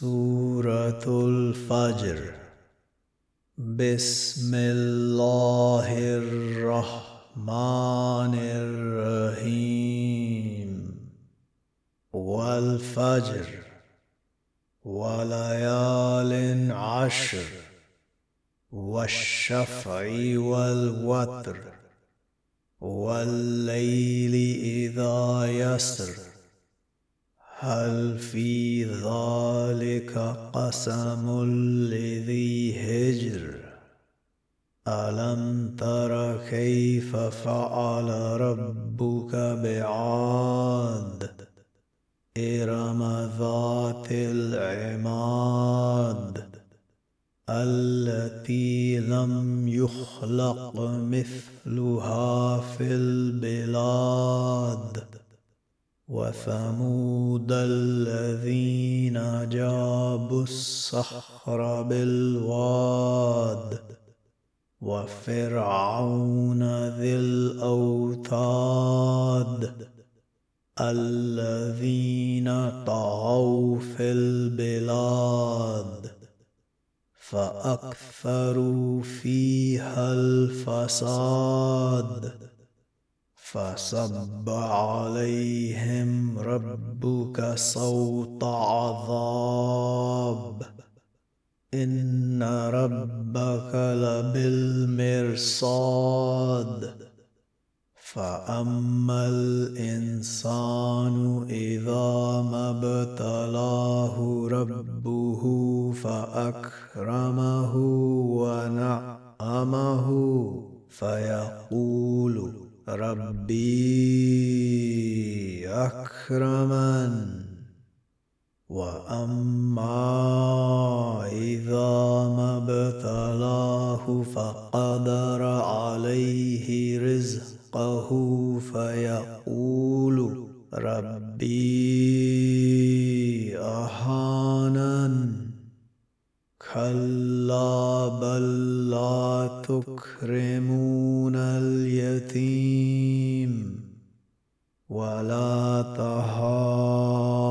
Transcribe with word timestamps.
سورة 0.00 1.26
الفجر. 1.26 2.34
بسم 3.58 4.54
الله 4.54 5.98
الرحمن 5.98 8.34
الرحيم. 9.14 10.96
والفجر 12.12 13.46
وليال 14.84 16.72
عشر. 16.72 17.46
والشفع 18.72 20.36
والوتر. 20.36 21.60
والليل 22.80 24.62
إذا 24.62 25.46
يسر. 25.46 26.35
هل 27.66 28.18
في 28.18 28.84
ذلك 28.84 30.18
قسم 30.52 31.44
لذي 31.90 32.76
هجر؟ 32.80 33.54
ألم 34.88 35.74
تر 35.78 36.38
كيف 36.50 37.16
فعل 37.16 38.08
ربك 38.40 39.34
بعاد؟ 39.34 41.30
إرم 42.38 43.02
ذات 43.38 44.06
العماد 44.10 45.56
التي 47.50 48.98
لم 48.98 49.68
يخلق 49.68 50.72
مثلها 50.86 52.60
في 52.60 52.84
البلاد. 52.94 53.96
وثمود 56.08 57.52
الذين 57.52 59.48
جابوا 59.48 60.42
الصخر 60.42 61.82
بالواد 61.82 63.80
وفرعون 64.80 66.62
ذي 66.88 67.16
الأوتاد 67.16 68.36
الذين 70.80 72.48
طغوا 72.84 73.78
في 73.78 74.12
البلاد 74.12 75.46
فأكثروا 77.18 79.02
فيها 79.02 80.12
الفساد 80.12 81.26
فصب 83.34 84.50
عليهم 84.50 85.55
ربك 86.56 87.54
صوت 87.54 88.44
عذاب. 88.44 89.26
إن 91.74 92.42
ربك 92.72 93.74
لبالمرصاد. 93.74 94.76
فأما 98.16 99.28
الإنسان 99.28 101.16
إذا 101.50 102.42
ما 102.50 102.70
ابتلاه 102.70 104.48
ربه 104.50 105.42
فأكرمه 105.92 107.76
ونعمه 108.40 110.08
فيقول 110.88 112.52
ربي 112.88 113.96
أكرمن 115.68 117.42
وأما 118.68 119.96
إذا 121.32 121.92
ما 122.36 122.56
ابتلاه 122.56 124.22
فقدر 124.22 125.42
عليه 125.42 126.98
رزقه 126.98 128.08
فيقول 128.72 130.46
ربي 130.74 131.56
أهانن 133.58 135.36
كلا 136.72 138.08
بل 138.08 138.90
لا 138.90 139.25
تكرمون 139.68 141.36
اليتيم 141.36 143.52
ولا 144.88 145.82
تحاضون 145.96 147.46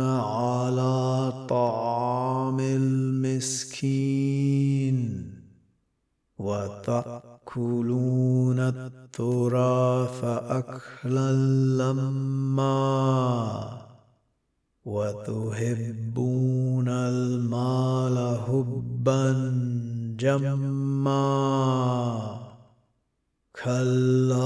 على 0.00 1.32
طعام 1.48 2.60
المسكين 2.60 4.16
وتأكلون 6.38 8.58
التراث 8.60 10.24
أكلا 10.24 11.32
لمّا 11.82 13.86
وتحبون 14.84 16.65
المال 16.88 18.38
حبا 18.38 19.32
جما. 20.20 21.26
كلا 23.64 24.36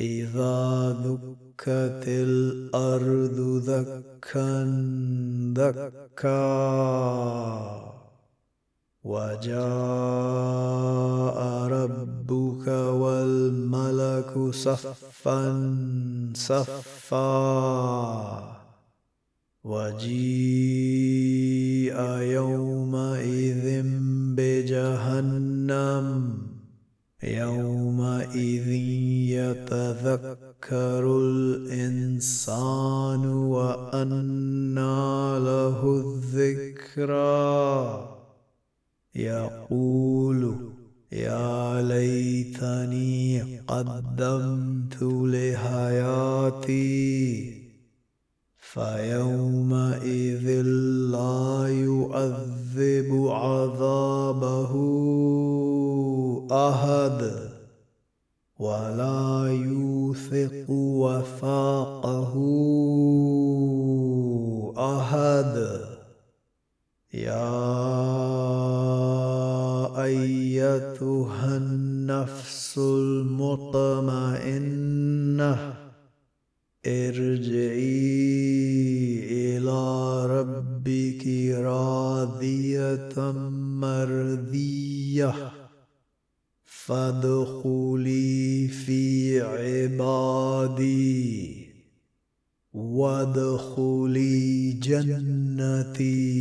إذا 0.00 0.92
دكت 0.92 2.04
الأرض 2.08 3.62
دكا 3.66 4.64
دكا. 5.54 6.40
وجاء 9.04 9.60
ربك 11.66 12.68
والملك 12.68 14.50
صفا 14.54 15.42
صفا. 16.34 18.59
وجيء 19.64 21.50
يومئذ 22.20 23.82
بجهنم 24.36 26.06
يومئذ 27.22 28.68
يتذكر 29.36 31.18
الإنسان 31.18 33.26
وأنى 33.26 35.38
له 35.38 36.04
الذكرى. 36.04 38.08
يقول 39.14 40.56
يا 41.12 41.82
ليتني 41.82 43.58
قدمت 43.58 45.02
لحياتي 45.02 47.09
فيومئذ 48.74 50.62
لا 51.10 51.66
يؤذب 51.68 53.26
عذابه 53.30 54.72
أحد 56.52 57.20
ولا 58.58 59.46
يوثق 59.48 60.70
وثاقه 60.70 62.34
أحد. 64.78 65.80
يا 67.14 67.52
أيتها 70.04 71.56
النفس 71.56 72.78
المطمئنة. 72.78 73.90
ارجعي 76.86 78.40
إلى 79.30 80.26
ربك 80.26 81.26
راضية 81.54 83.32
مرضية. 83.80 85.34
فادخلي 86.64 88.68
في 88.68 89.40
عبادي 89.40 91.20
وادخلي 92.72 94.72
جنتي. 94.72 96.40